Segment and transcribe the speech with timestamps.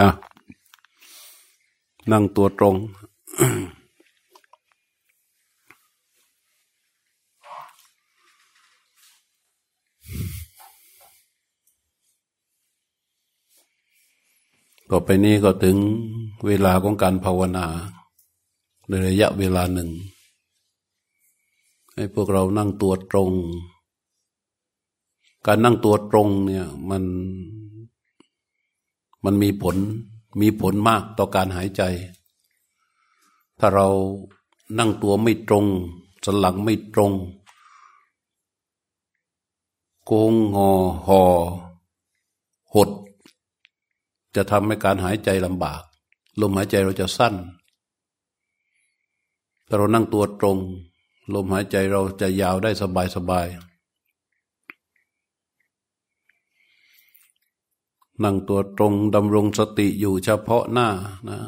[0.00, 0.10] อะ
[2.12, 2.76] นั่งตัวตรง
[14.90, 15.76] ต่อไปนี้ก็ถึง
[16.46, 17.66] เวลาของการภาวนา
[18.88, 19.90] ในระยะเวลาหนึ่ง
[21.94, 23.30] ให้พวกเรานั่งตัวตรง
[25.46, 27.02] การนั่งตัวตรงเนี่ยมัน
[29.26, 29.76] มันมีผล
[30.40, 31.82] มีผลมากต่อการหายใจ
[33.58, 33.88] ถ้าเรา
[34.78, 35.66] นั่งตัวไม่ตรง
[36.24, 37.12] สลังไม่ตรง
[40.04, 40.70] โกงงอ
[41.06, 41.22] หอ
[42.74, 42.90] หด
[44.34, 45.82] จะทำให้การหายใจลำบาก
[46.40, 47.34] ลมหายใจเราจะสั้น
[49.66, 50.58] ถ้าเรานั่งตัวตรง
[51.34, 53.46] ลมหายใจเราจะยาวได้สบายสบาย
[58.22, 60.88] นั่งตัวตรงดำรงสติอยู่เฉพาะหน้า
[61.28, 61.38] นะ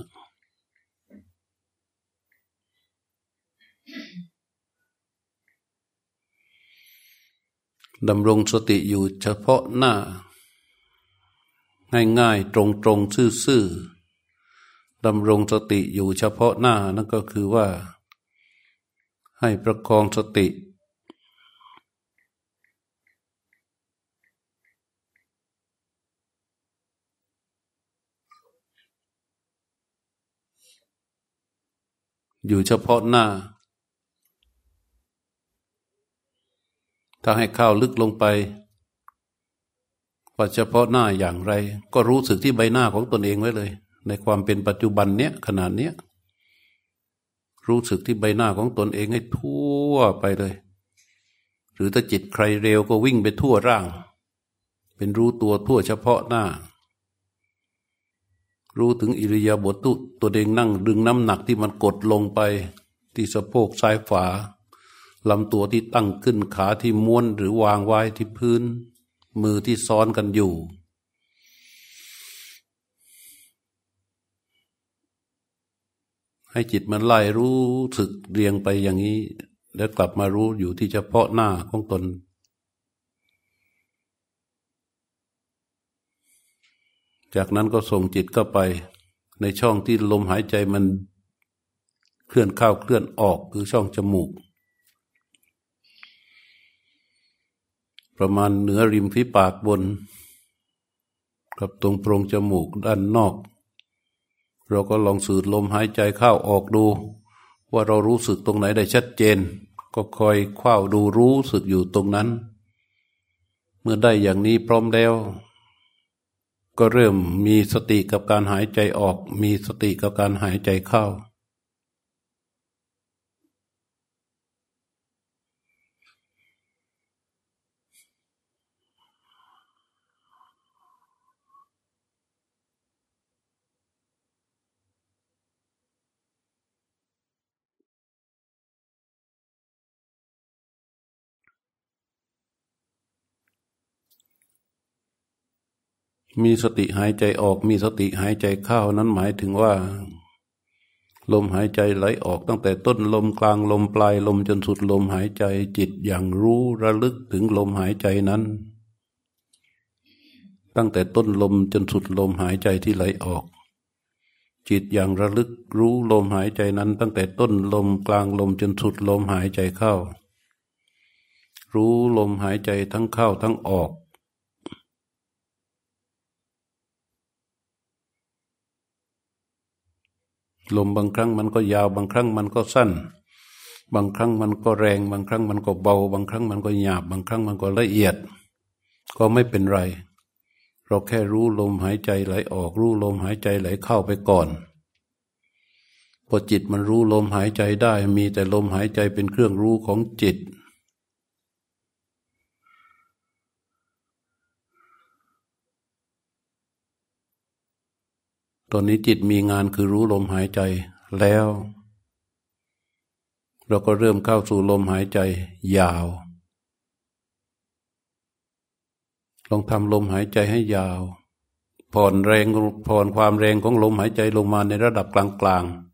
[8.09, 9.93] ดำรงสติอยู่เฉพาะหน้า
[12.19, 17.67] ง่ายๆตรงๆซื่อๆดำรงสติอยู่เฉพาะหน้านั่นก็คือว่า
[19.41, 20.47] ให้ประคองสติ
[32.49, 33.25] อยู่เฉพาะหน้า
[37.23, 38.25] ถ้าให้เข้าลึกลงไป
[40.37, 41.53] ว่าเฉพาะหน้าอย่างไร
[41.95, 43.71] ก็รู้สึกที่ใบหน้าของตนเองไว้เลย
[44.07, 45.93] ในความเป็นปัจจุบันเนี้ยขนาดเนี้ย
[47.69, 50.55] รู้สึกที่ใบหน้าของตนเองให้ทั่วไปเลย
[51.75, 53.85] หรือถ้าจิตใครเร็วก็วิ่งไปทั่วร่าง
[54.97, 56.45] เป็นรู้ตัวทั่วเฉพาะหน้า
[58.79, 62.41] รู้ถึงอิริยาบถตุตัวเองนั่งดึงน้ำหนักที่มันกดลงไป
[63.15, 64.27] ที่สะโพกซ้ายขวา
[65.29, 68.63] ลำตัวที่ตั้งขึ้นขาที่ม้วนหรือวางไว้ที่พื้น
[69.43, 70.53] มือที่ซ้อนกันอยู่
[76.53, 77.59] ให้จิตมันไล่รู้
[77.99, 79.21] สึกเรียงไปอย่างนี้
[79.77, 82.03] แล้วกลับมารู้อยู่ที่เฉพาะหน้าของตน
[87.35, 88.59] จากนั้นก็ส่งจิตเข้าไป
[89.41, 90.85] ในช่องที่ลมหายใจมัน
[92.29, 94.31] เคลื่อนเข้าเคลื่อนออกคือช่องจมูก
[98.17, 99.83] ประมาณเหนือริมฝีปากบน
[101.59, 103.35] กับตรงโพรงจมูกด้านนอก
[104.69, 106.85] เราก็ลองสูดลมหายใจเข้าออกดู
[107.73, 109.39] ว่าเรารู้สึกตรงไหนได้ชัดเจน
[109.95, 112.29] ก็คอยคว้าดูรู้สึกอยู่ตรงนั้น
[113.81, 115.13] เมื่อได้อย่างนี้พร้อมแล้ว
[116.79, 117.17] ก็เริ่ม
[117.47, 121.05] มีสติกับการหายใจออก มีสติกับการหายใจเข้า
[146.43, 149.73] มีสติหายใจออกมีสติหายใจเข้านั้นหมายถึงว่า
[151.33, 155.45] ลมหายใจไหลออกตั้งแต่ต้นลมกลางลมปลายลมจนสุดลมหายใจ
[155.79, 158.43] จิตอย่างรู้ระลึกถึงลมหายใจนั้น
[160.77, 163.45] ตั้งแต่ต้นลมจนสุดลมหายใจที่ไหลออก
[164.69, 169.95] จิตอย่างระลึกรู้ลมหายใจนั้น ตั้งแต่ต้นลมกลางลมจนสุดลมหายใจเข้า
[171.75, 173.91] รู้ลมหายใจทั้งเข้าทั้งออก
[180.77, 182.91] ลมบางครั้งมันก็ยาวบางครั้งมันก็สั้น
[183.95, 188.15] บางครั้งมันก็แรง บางครั้งมันก็เบา บางครั้งมันก็หยาบ บางครั้งมันก็ละเอียด
[189.19, 189.81] ก็ไม่เป็นไร
[190.87, 194.49] เราแค่รู้ลมหายใจไหลออก รู้ลมหายใจไหลเข้าไปก่อน
[196.29, 200.37] พอจิตมันรู้ลมหายใจได้ มีแต่ลมหายใจเป็นเครื่องรู้ของจิต
[208.73, 210.61] ตอนนี้จิตมีงานคือรู้ลมหายใจ
[211.21, 211.47] แล้ว
[213.69, 215.19] เราก็เริ่มเข้าสู่ลมหายใจ
[215.77, 216.07] ยาว
[219.51, 221.01] ลองทำลมหายใจให้ยาว
[221.95, 222.47] ผ่อนแรง
[222.89, 225.89] ผ่อนความแรงของลมหายใจลงมาในระดับกลางๆ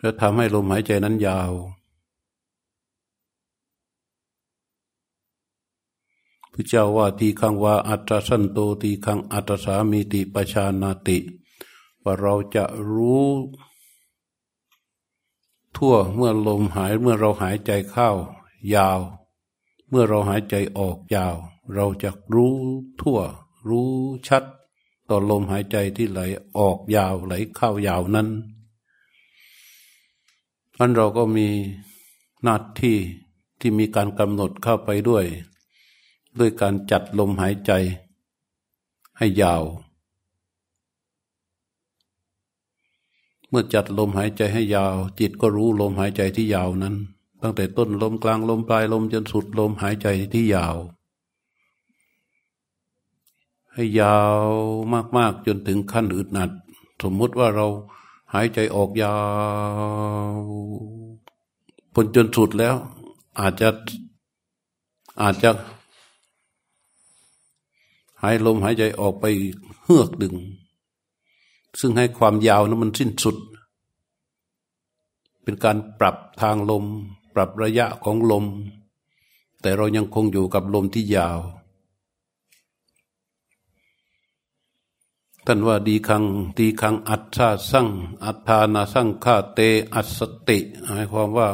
[0.00, 1.52] แล้วทำให้ลมหายใจนั้นยาว
[6.47, 11.18] พ ระเจ้าว่าทีคังวาอัตสันโตทีคังอัตสามีติปชานาติ
[12.02, 13.26] ว่าเราจะรู้
[15.76, 18.08] ทั่วเมื่อลมหายเมื่อเราหายใจเข้า
[18.74, 19.00] ยาว
[19.88, 21.34] เมื่อเราหายใจออกยาว
[21.74, 22.54] เราจะรู้
[23.00, 23.18] ทั่ว
[23.68, 23.90] รู้
[24.26, 24.44] ชัด
[25.08, 26.20] ต่อลมหายใจที่ไหล
[26.58, 28.28] ออกยาวไหลเข้ายาวนั้น
[30.78, 31.48] มันเราก็มี
[32.42, 32.98] หน้าที่
[33.60, 35.24] ที่มีการกำหนดเข้าไปด้วย
[36.40, 37.72] ด้วยการจัดลมหายใจ
[39.18, 39.62] ให้ยาว
[43.48, 46.94] เมื่อจัดลมหายใจให้ยาว จิตก็รู้ลมหายใจที่ยาวนั้น
[47.42, 50.76] ตั้งแต่ต้นลมกลางลมปลายลมจนสุดลมหายใจที่ยาว
[53.72, 54.44] ให้ยาว
[55.16, 56.50] มากๆจนถึงขั้นอึดหนัด
[57.02, 57.66] สมมุติว่าเรา
[58.34, 59.16] หายใจออกยา
[60.38, 60.40] ว
[61.94, 62.74] พนจนสุดแล้ว
[63.40, 63.68] อาจจะ
[65.22, 65.50] อาจจะ
[68.22, 69.24] หายลมหายใจออกไป
[69.84, 70.36] เฮือกดึง
[71.80, 73.36] ซึ่งให้ความยาวนั้นมันสิ้นสุด
[75.42, 76.84] เป็นการปรับทางลม
[77.34, 78.44] ปรับระยะของลม
[79.60, 81.40] แต่เรายังคงอยู่กับลมที่ยาว
[85.46, 86.24] ท่านว่าดีคัง
[86.58, 87.88] ดีคังอัตชาสั่ง
[88.24, 89.60] อัตานาสั่งฆาเต
[89.94, 90.18] อัส
[90.48, 91.48] ติ หมายความว่า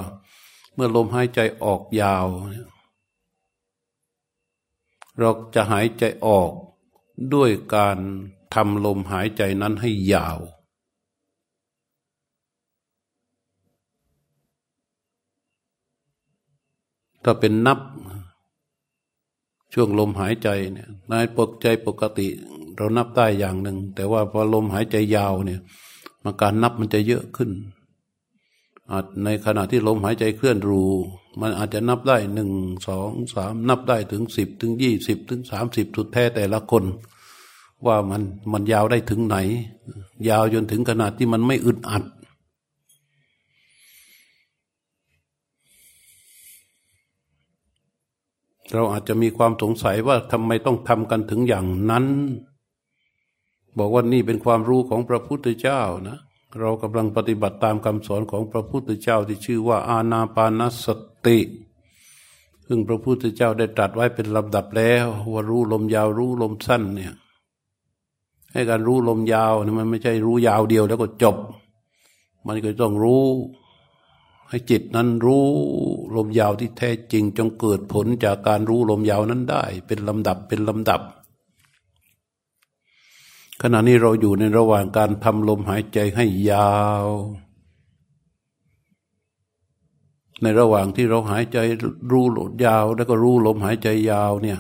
[0.75, 2.27] เมื่อลมหายใจออกยาว
[2.73, 6.53] เเราจะหายใจออก
[7.35, 7.99] ด้วยการ
[8.55, 10.39] ทำลมหายใจนั้นให้ยาว
[17.25, 17.79] ถ้าเป็นนับ
[19.73, 22.29] ช่วงลมหายใจเนี่ยนายปกใจปกติ
[22.77, 25.61] เรานับได้อย่างหนึ่ง แต่ว่าพอลมหายใจยาวเนี่ย
[26.23, 27.51] มันการนับมันจะเยอะขึ้น
[28.93, 30.83] อาจในขณะที่ลมหายใจเคลื่อนรู
[31.41, 32.51] มันอาจจะนับได้หนึ่ง
[32.89, 36.85] สองสามนับได้ถึงสิบถึงยี่สิบถึงสามสิบสุดแท้แต่ละคน
[37.87, 38.23] ว่ามัน
[38.53, 39.37] มันยาวได้ถึงไหน
[40.29, 42.05] ยาวจนถึงขนาดที่มันไม่อึดอัด
[48.73, 52.07] เราอาจจะมีความสงสัยว่าทำไมต้องทำกันถึงอย่างนั้น
[53.79, 56.19] บอกว่านี่เป็นความรู้ของพระพุทธเจ้านะ
[56.61, 60.87] เรากำลังปฏิบัติตามคำสอนของพระพุทธเจ้าที่ชื่อว่าอาณาปานส
[61.27, 61.39] ติ
[62.67, 67.15] ซึ่งพระพุทธเจ้าได้ตรัสไว้เป็นลำดับแล้วว่ารู้ลมยาวรู้ลมสั้นเนี่ย
[68.53, 71.37] ให้การรู้ลมยาวนี่มันไม่ใช่รู้ยาวเดียวแล้วก็จบ
[72.47, 73.25] มันก็ต้องรู้
[74.49, 75.45] ให้จิตนั้นรู้
[76.17, 81.01] ลมยาวที่แท้จริงจงเกิดผลจากการรู้ลมยาวนั้นได้ เป็นลำดับเป็นลำดับ
[83.63, 87.07] ขณะนี้เราอยู่ในระหว่างการทำลมหายใจให้ยาว
[90.43, 91.59] ในระหว่างที่เราหายใจ
[92.11, 94.59] รู้ลมยาว แล้วก็รู้ลมหายใจยาวเนี่ย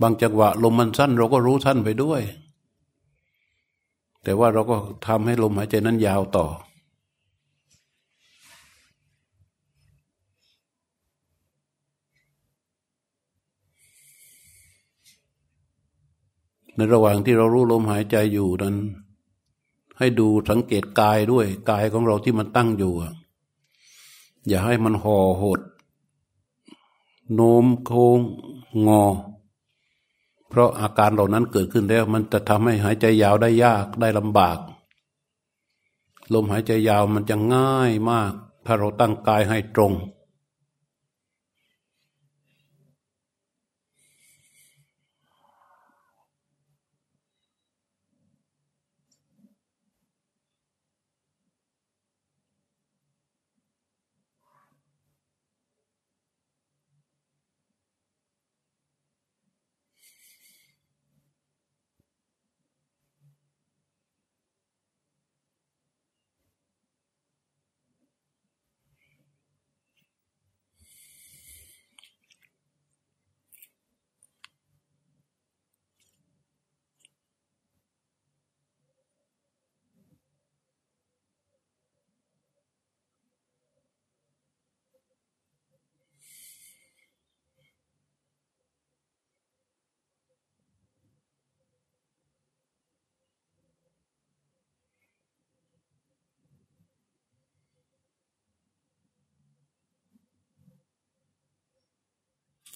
[0.00, 2.22] บางจังหวะลมมันสั้น เราก็รู้สั้นไปด้วย
[4.22, 4.76] แต่ว่าเราก็
[5.06, 6.46] ทำให้ลมหายใจนั้นยาวต่อ
[16.76, 18.76] ในระหว่างที่เรารู้ลมหายใจอยู่นั้น
[19.98, 22.92] ให้ดูสังเกตกายด้วยกายของเราที่มันตั้งอยู่
[24.48, 25.60] อย่าให้มันห่อหด
[27.34, 28.20] โน้มโค้ง
[28.86, 29.04] งอ
[30.48, 34.58] เพราะอาการเหล่านั้นเกิดขึ้นแล้ว มันจะทำให้หายใจยาวได้ยากได้ลำบาก
[36.32, 38.32] ลมหายใจยาวมันจะง่ายมาก
[38.66, 39.92] ถ้าเราตั้งกายให้ตรง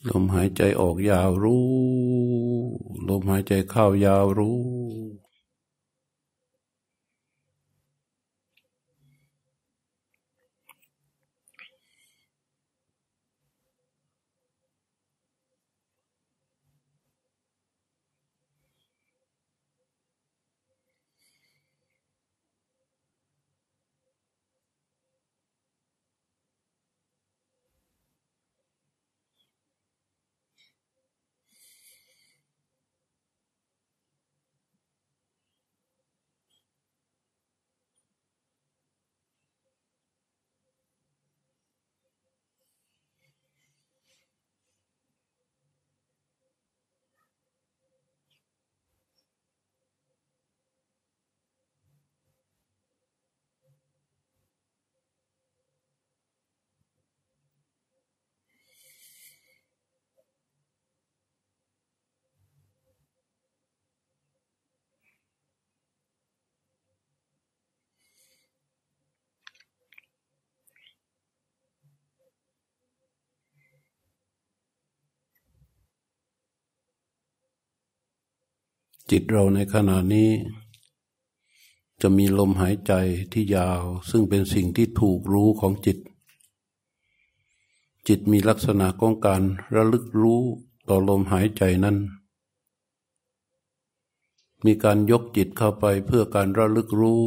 [0.09, 1.64] ลมหายใจออกยาวรู้
[3.09, 4.80] ลมหายใจเข้ายาวรู้
[79.11, 80.31] จิตเราในขณะนี้
[82.00, 82.93] จะมีลมหายใจ
[83.33, 85.99] ที่ยาว ซึ่งเป็นสิ่งที่ถูกรู้ของจิต
[88.09, 89.43] จิตมีลักษณะของการ
[89.75, 90.43] ระลึกรู้
[90.88, 91.97] ต่อลมหายใจนั้น
[94.64, 97.23] มีการยกจิตเข้าไปเพื่อการระลึกรู้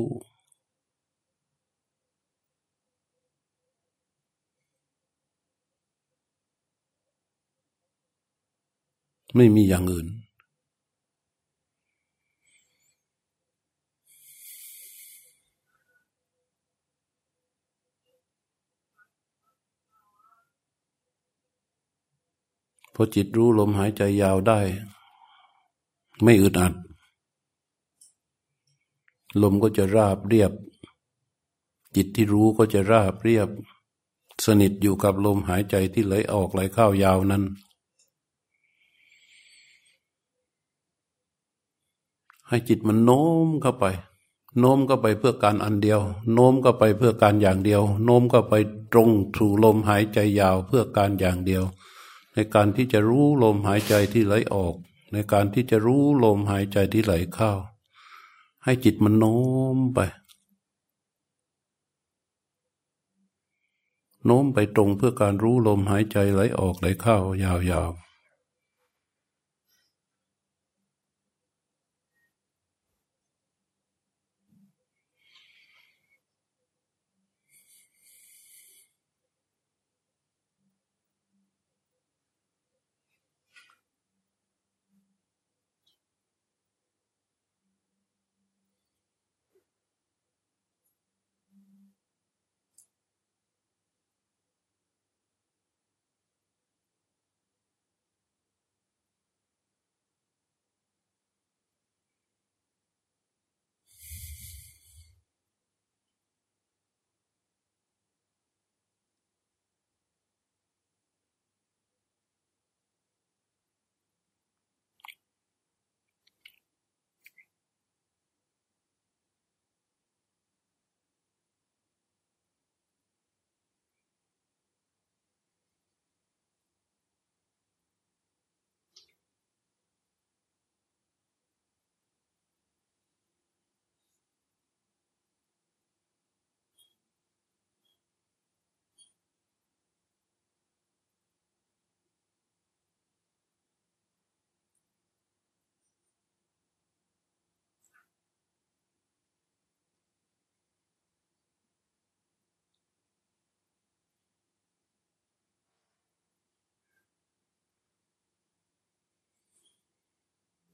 [9.35, 10.07] ไม่มีอย่างอื่น
[22.93, 24.59] พอจิตรู้ลมหายใจยาวได้
[26.23, 26.73] ไม่อึดอัด
[29.41, 30.51] ลมก็จะราบเรียบ
[31.95, 33.49] จิตที่รู้ก็จะราบเรียบ
[34.45, 37.43] สนิทอยู่กับลมหายใจที่ไหลออกไหลเข้ายาวนั้น
[42.47, 43.85] ให้จิตมันโน้มเข้าไป
[44.59, 46.01] โน้มเข้าไปเพื่อการอันเดียว
[46.33, 48.53] โน้มเข้าไปเพื่อการอย่างเดียว โน้มเข้าไป
[48.91, 51.63] ตรงสู่ลมหายใจยาวเพื่อการอย่างเดียว
[52.33, 54.75] ในการที่จะรู้ลมหายใจที่ไหลออก
[55.13, 57.53] ในการที่จะรู้ลมหายใจที่ไหลเข้า
[58.63, 59.39] ให้จิตมันโน้
[59.75, 59.99] มไป
[64.25, 68.12] โน้มไปตรงเพื่อการรู้ลมหายใจไหลออกไหลเข้ายาวๆ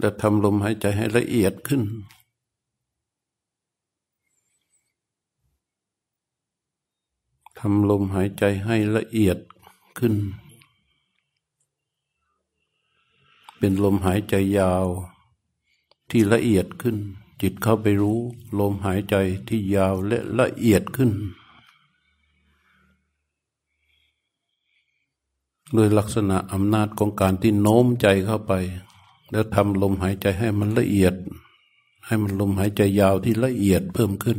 [0.00, 1.82] และทำลมหายใจให้ละเอียดขึ้น
[7.58, 9.38] ทำลมหายใจให้ละเอียด
[9.98, 10.14] ขึ้น
[13.58, 14.86] เป็นลมหายใจยาว
[16.10, 16.96] ที่ละเอียดขึ้น
[17.42, 18.20] จิตเข้าไปรู้
[18.58, 19.14] ลมหายใจ
[19.48, 21.10] ที่ยาวและละเอียดขึ้น
[25.74, 28.52] โดยลักษณะอำนาจของการที่โน้มใจเข้าไป
[29.30, 31.14] แล้วทำลมหายใจให้มันละเอียด
[32.06, 34.38] ให้มันลมหายใจยาวที่ละเอียดเพิ่มขึ้น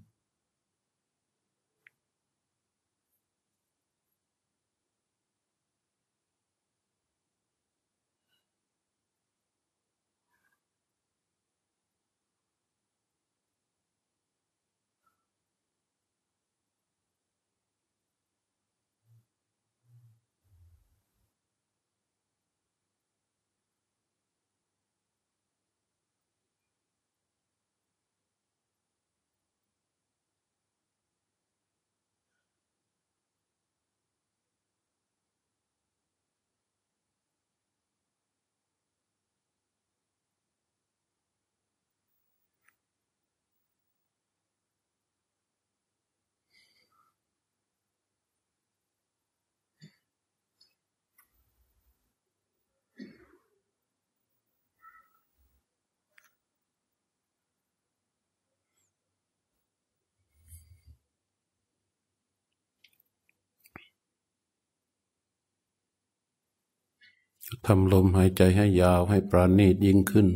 [67.65, 70.27] ทำลมหายใจให้ยาวให้ปราณีตยิ่งขึ้น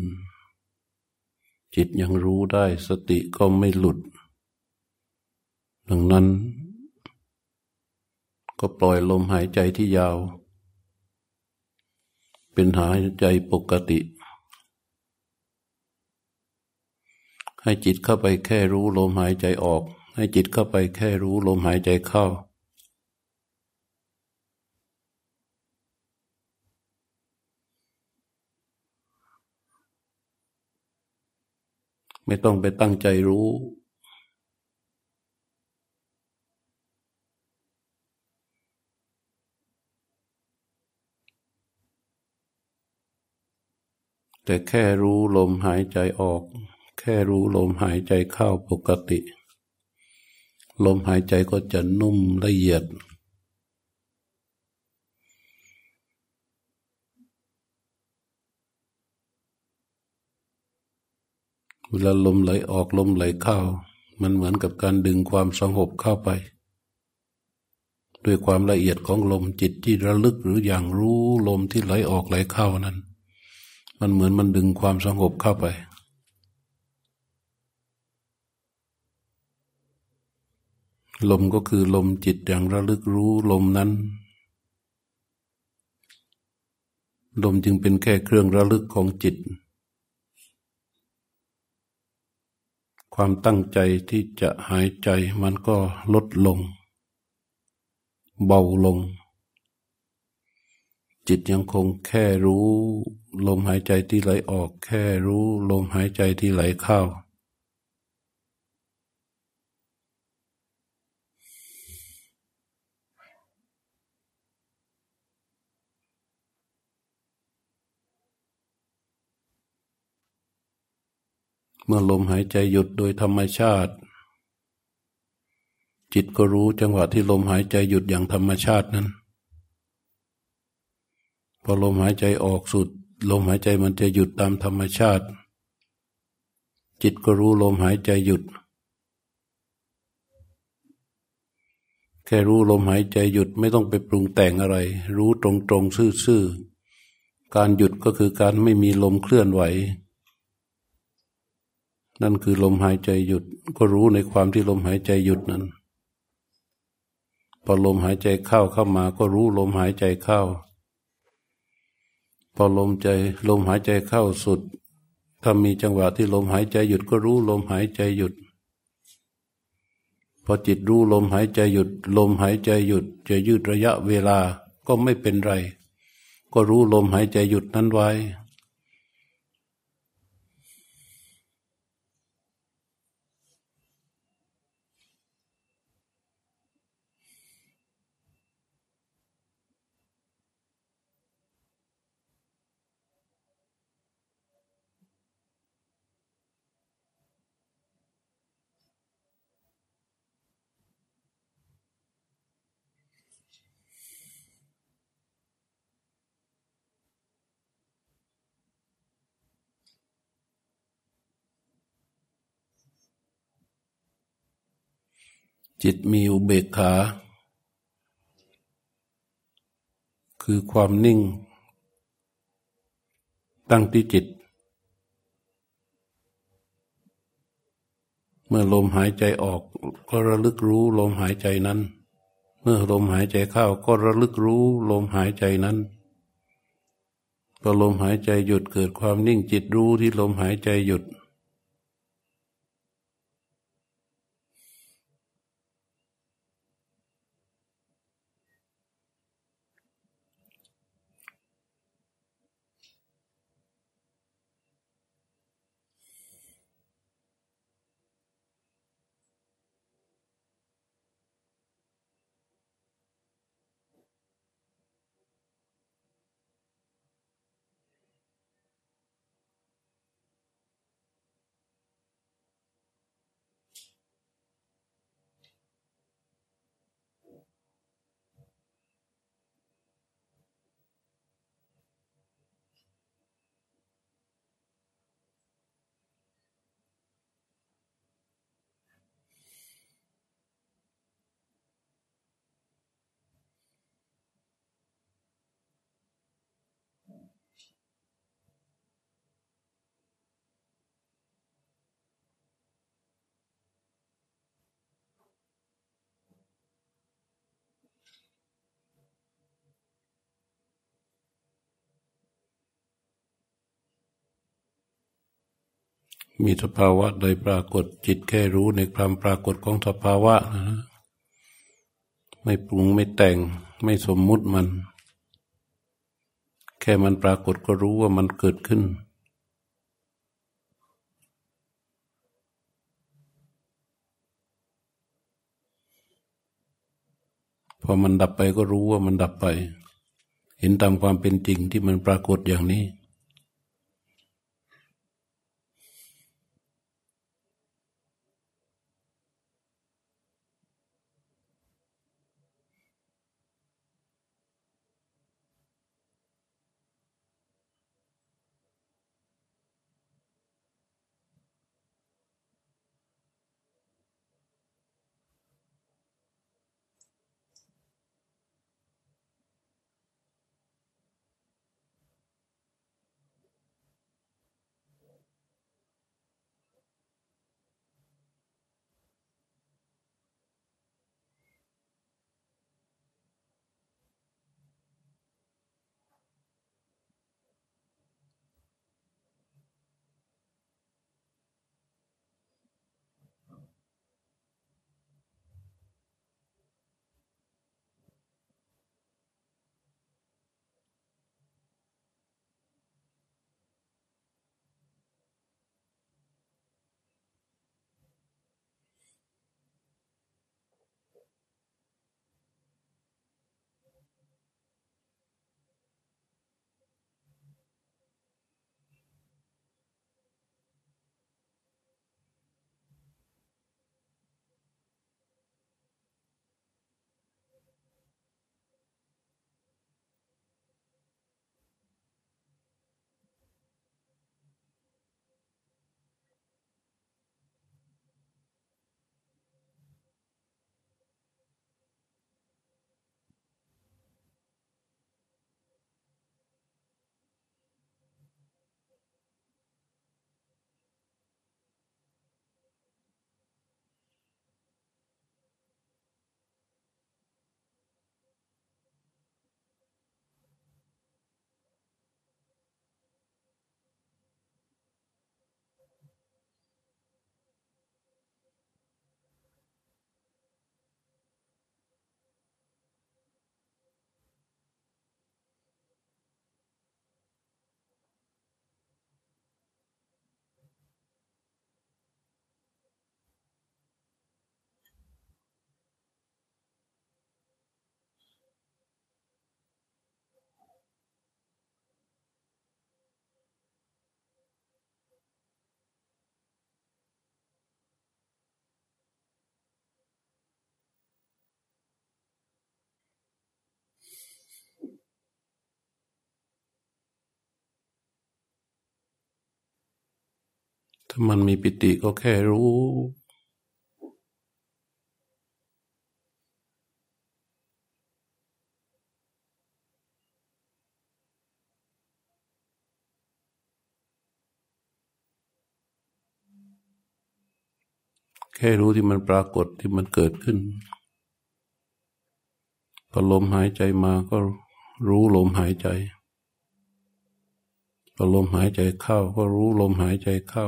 [1.76, 3.98] จิตยังรู้ได้สติก็ไม่หลุด
[5.90, 6.26] ดังนั้น
[8.60, 10.16] ก็ปล่อยลมหายใจที่ยาว
[12.54, 14.00] เป็นหายใจปกติ
[17.62, 19.84] ให้จิตเข้าไปแค่รู้ลมหายใจออก
[20.16, 22.26] ให้จิตเข้าไปแค่รู้ลมหายใจเข้า
[32.26, 33.48] ไม่ต้องไปตั้งใจรู้
[44.46, 46.44] แต่แค่รู้ลมหายใจออก
[47.00, 49.20] แค่รู้ลมหายใจเข้าปกติ
[50.86, 52.84] ลมหายใจก็จะนุ่มละเอียด
[61.90, 63.58] เวลาลมไหลออกลมไหลเข้า
[64.22, 66.30] มันเหมือนกับการดึงความสงบเข้าไป
[68.26, 72.98] ด้วยความละเอียดของลมจิตที่ระลึกหรืออย่างรู้ลมที่ไหลออกไหลเข้านั้น
[74.00, 75.66] มันเหมือนมันดึงความสงบเข้าไป
[81.30, 83.90] ลมก็คือลมจิตอย่างระลึกรู้ลมนั้น
[87.44, 89.36] ลมจึงเป็นแค่เครื่องระลึกของจิต
[93.18, 95.10] ความตั้งใจที่จะหายใจ
[95.42, 95.78] มันก็
[96.14, 96.60] ลดลง
[98.46, 98.98] เบาลง
[101.28, 102.68] จิตยังคงแค่รู้
[103.48, 107.02] ลมหายใจที่ไหลออก แค่รู้ ลมหายใจที่ไหลเข้า
[121.86, 123.94] เมื่อลมหายใจหยุดโดยธรรมชาติ
[126.14, 129.08] จิตก็รู้จังหวะที่ลมหายใจหยุดอย่างธรรมชาตินั้น
[131.64, 132.88] พอลมหายใจออกสุด
[133.32, 135.26] ลมหายใจมันจะหยุดตามธรรมชาติ
[137.04, 138.44] จิตก็รู้ลมหายใจหยุด
[142.26, 144.78] แค่รู้ลมหายใจหยุดไม่ต้องไปปรุงแต่งอะไร
[145.18, 149.62] รู้ตรงๆซื่อๆการหยุดก็คือการไม่มีลมเคลื่อนไหว
[152.22, 153.44] นั่นคือลมหายใจหยุด
[153.78, 155.64] ก็รู้ในความที่ลมหายใจหยุดนั้น
[157.66, 160.42] พอลมหายใจเข้าเข้ามา ก็รู้ลมหายใจเข้า
[162.56, 163.08] พอลมใจ
[163.50, 164.62] ลมหายใจเข้าสุด
[165.44, 168.34] ถ้ามีจังหวะที่ลมหายใจหยุดก็รู้ลมหายใจหยุด
[170.46, 174.38] พอจิตรู้ลมหายใจหยุด ลมหายใจหยุด จะยืดระยะเวลา
[174.88, 175.54] ก็ไม่เป็นไร
[176.54, 178.10] ก็รู้ลมหายใจหยุดนั้นไว้
[215.88, 216.92] จิตมีอุเบกขา
[220.44, 221.20] คือความนิ่ง
[223.72, 224.26] ตั้งที่จิต
[228.48, 229.62] เมื่อลมหายใจออก
[230.10, 231.80] ก็ระลึกรู้ลมหายใจนั้น
[232.62, 235.78] เมื่อลมหายใจเข้าก็ระลึกรู้ลมหายใจนั้น
[237.62, 241.04] พอลมหายใจหยุดเกิดความนิ่งจิตรู้ที่ลมหายใจหยุด
[316.44, 320.80] มีสภาวะใดปรากฏจิตแค่รู้ในความปรากฏของสภาวะนะ
[322.44, 323.38] ไม่ปรุงไม่แต่ง
[323.84, 324.68] ไม่สมมุติมัน
[326.82, 328.82] แค่มันปรากฏก็รู้ว่ามันเกิดขึ้น
[337.82, 339.46] พอมันดับไปก็รู้ว่ามันดับไป
[340.60, 342.84] เห็นตามความเป็นจริงที่มันปรากฏอย่างนี้
[511.18, 512.72] ถ้ามันมีปิติก็แค่รู้
[528.56, 530.58] แค่รู้ที่มันปรากฏที่มันเกิดขึ้น
[533.12, 534.38] พอลมหายใจมาก็
[535.08, 535.88] รู้ลมหายใจ
[538.16, 540.68] พอลมหายใจเข้าก็รู้ลมหายใจเข้า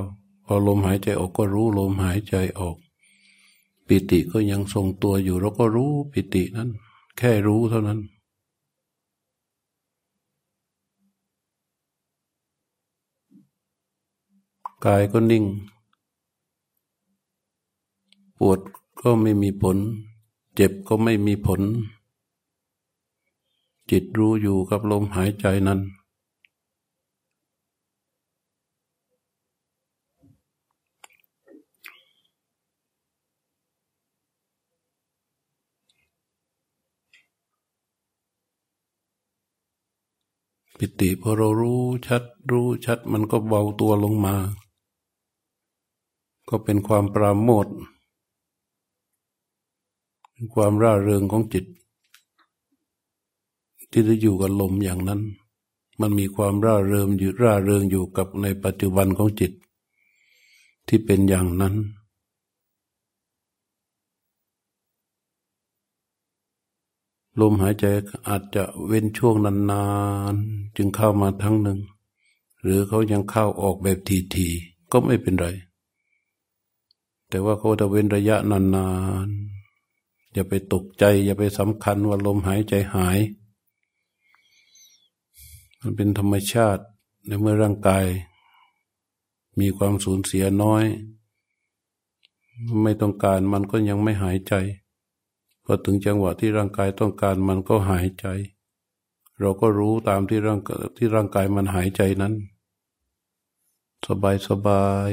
[0.50, 2.78] พอลมหายใจออกก็รู้ลมหายใจออก
[3.88, 6.70] ปิติก็ยังทรงตัวอยู่เราก็รู้ปิตินั้น
[7.18, 8.00] แค่รู้เท่านั้น
[14.86, 15.46] กายก็นิ่ง
[18.40, 18.60] ปวด
[19.02, 19.78] ก็ไม่มีผล
[20.56, 21.62] เจ็บก็ไม่มีผล
[23.92, 25.80] จิตรู้อยู่กับลมหายใจนั้น
[40.78, 44.36] ปิติพอเรารู้ชัดรู้ชัดมันก็เบาตัวลงมา
[46.50, 47.68] ก็เป็นความปราโมท
[50.32, 51.66] เป็นความร่าเริงของจิต
[53.92, 55.22] ที่ได้อยู่กับลมอย่างนั้น
[56.00, 59.52] มันมีความร่าเริงอยู่ร่าเริงอยู่กับในปัจจุบันของจิต
[60.88, 61.76] ที่เป็นอย่างนั้น
[67.42, 67.86] ลมหายใจ
[68.28, 69.86] อาจจะเว้นช่วงนา
[70.34, 71.80] นๆ จึงเข้ามาทั้งหนึ่ง
[72.64, 73.98] หรือเขายังเข้าออกแบบ
[74.36, 75.48] ทีๆ ก็ไม่เป็นไร
[77.30, 78.90] แต่ว่าเขาจะเว้นระยะนา
[79.26, 83.20] นๆ อย่าไปตกใจ อย่าไปสำคัญว่าลมหายใจหาย
[85.82, 86.84] มันเป็นธรรมชาติ
[87.26, 88.06] ในเมื่อร่างกาย
[89.60, 90.84] มีความสูญเสียน้อย
[92.84, 94.54] ไม่ต้องการมันก็ยังไม่หายใจ
[95.70, 98.26] พอถึงจังหวะที่ร่างกายต้องการมันก็หายใจ
[99.40, 100.60] เราก็รู้ตามที่ร่าง
[100.98, 102.34] ที่ร่างกายมันหายใจนั้น
[104.08, 105.12] สบายสบาย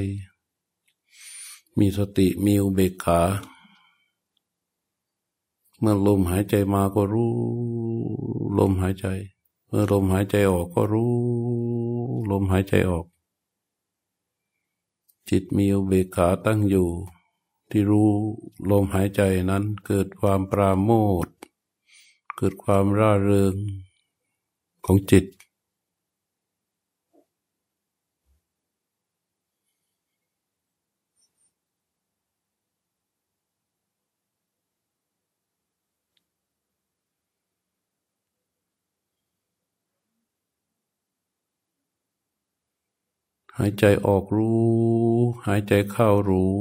[1.78, 3.20] มีสติมีอุเบกขา
[5.80, 7.32] เมื่อลมหายใจมาก็รู้
[8.58, 9.06] ลมหายใจ
[9.68, 11.12] เมื่อลมหายใจออกก็รู้
[12.30, 13.06] ลมหายใจออก
[15.28, 16.88] จิตมีอุเบกขาตั้งอยู่
[17.70, 18.12] ที่รู้
[18.70, 20.90] ลมหายใจนั้นเกิดความปราโม
[21.24, 21.27] ท
[22.37, 23.55] เกิดความร่าเริง
[24.87, 25.24] ของจิต
[43.59, 44.64] หายใจออกรู้
[45.46, 46.59] หายใจเข้ารู้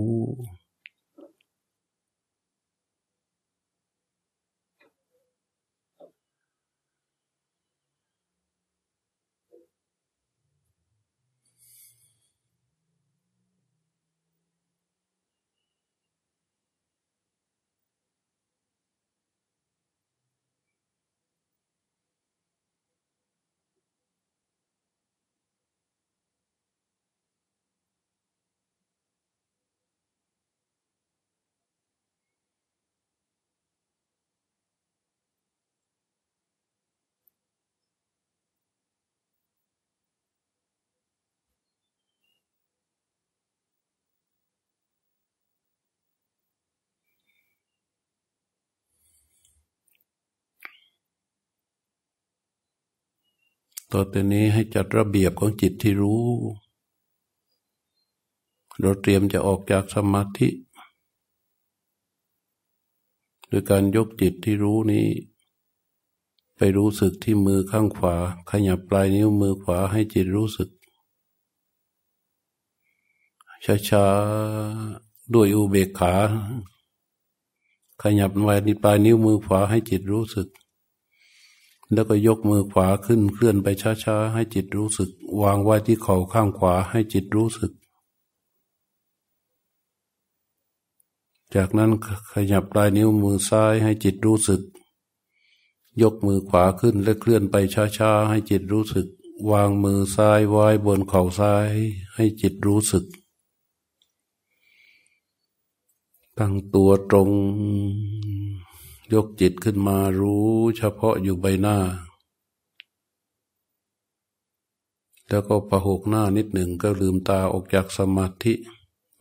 [53.93, 56.23] ต่อแต่นี้ให้จัดระเบียบของจิตที่รู้
[58.79, 60.49] เราเตรียมจะออกจากสมาธิ
[63.47, 65.08] โดยการยกจิตที่รู้นี้
[66.56, 68.15] ไปรู้สึกที่มือข้างขวา
[68.49, 70.69] ขยับปลายนิ้วมือขวาให้จิตรู้สึก
[73.89, 76.13] ช้าๆ ด้วยอุเบกขา
[78.01, 80.47] ขยับไว้ปลายนิ้วมือขวาให้จิตรู้สึก
[81.93, 83.67] แล้วก็ยกมือขวาขึ้นเคลื่อนไป
[84.03, 85.10] ช้าๆ ให้จิตรู้สึก
[85.41, 87.71] วางไว้ที่เข่าข้างขวาให้จิตรู้สึก
[91.56, 91.91] จากนั้น
[92.34, 94.62] ขยับปลายนิ้วมือซ้ายให้จิตรู้สึก
[96.01, 97.56] ยกมือขวาขึ้นและเคลื่อนไป
[97.97, 99.08] ช้าๆ ให้จิตรู้สึก
[99.51, 101.69] วางมือซ้ายไว้บนเข่าซ้าย
[102.15, 103.06] ให้จิตรู้สึก
[106.39, 107.29] ตั้งตัวตรง
[109.13, 111.78] ยกจิตขึ้นมารู้เฉพาะอยู่ใบหน้า
[115.28, 118.54] แล้วก็ประหกหน้านิดหนึ่งก็ลืมตาออกจากสมาธิ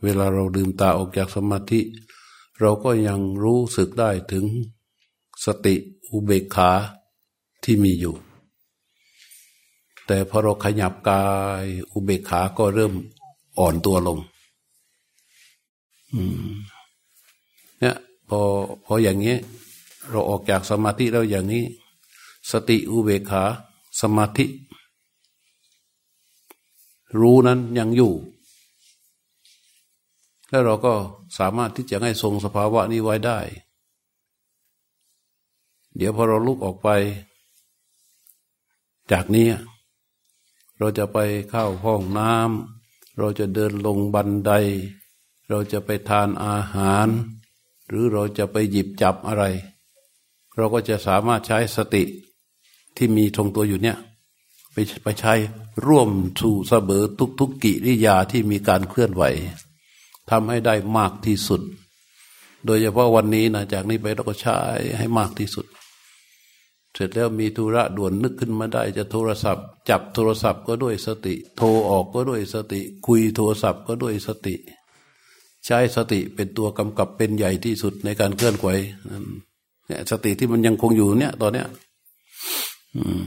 [0.02, 1.80] เวลาเราลืมตาออกจากสมาธิ
[2.60, 4.44] เราก็ยังรู้สึกได้ถึง
[5.44, 5.74] สติ
[6.10, 6.70] อุเบกขา
[7.64, 8.14] ที่มีอยู่
[10.06, 11.24] แต่พอเราขยับกา
[11.62, 12.92] ยอุเบกขาก็เริ่ม
[13.58, 14.18] อ่อนตัวลง
[17.80, 17.96] เนี่ย
[18.28, 18.40] พอ
[18.84, 19.36] พออย่างนี้
[20.08, 21.64] เราออกจากสมาธิแล้วอย่างนี้
[22.50, 23.44] สติอุเบกขา
[24.00, 24.46] สมาธิ
[27.20, 28.12] รู้นั้นยังอยู่
[30.48, 30.94] แล้วเราก็
[31.38, 33.38] สามารถที่จะให้ทรงสภาวะนี้ไว้ได้
[35.96, 36.88] เดี๋ยวพอเราลุกออกไป
[39.12, 39.48] จากนี้
[40.78, 41.18] เราจะไป
[41.50, 44.52] เข้าห้องน้ำเราจะเดินลงบันได
[45.48, 47.08] เราจะไปทานอาหาร
[47.88, 49.44] หรือเราจะไปหยิบจับอะไร
[50.56, 52.02] เราก็จะสามารถใช้สติ
[52.96, 53.96] ที่มีทรงตัวอยู่เนี่ย
[54.72, 55.34] ไปไปใช้
[55.86, 56.08] ร่วม
[56.40, 57.02] สู่เสมอ
[57.40, 59.22] ทุกๆกิริยาที่มีการเคลื่อนไหว
[60.30, 61.60] ทำให้ได้มากที่สุด
[62.66, 64.58] โดยเฉพาะวันนี้นะจากนี้ไปเราก็ใช้
[64.98, 65.66] ให้มากที่สุด
[66.94, 74.54] เสร็จแล้วมีธุระด่วนนึกขึ้นมาได้ จะโทรศัพท์ จับโทรศัพท์ก็ด้วยสติ โทรออกก็ด้วยสติ คุยโทรศัพท์ก็ด้วยสติ
[75.66, 78.68] ใช้สติเป็นตัวกำกับเป็นใหญ่ที่สุดในการเคลื่อนไหว
[79.10, 79.24] นั่น
[79.86, 81.66] เนี่ยสติที่มันยังคงอยู่เนี่ยตอนเนี้ย
[82.96, 83.22] อืม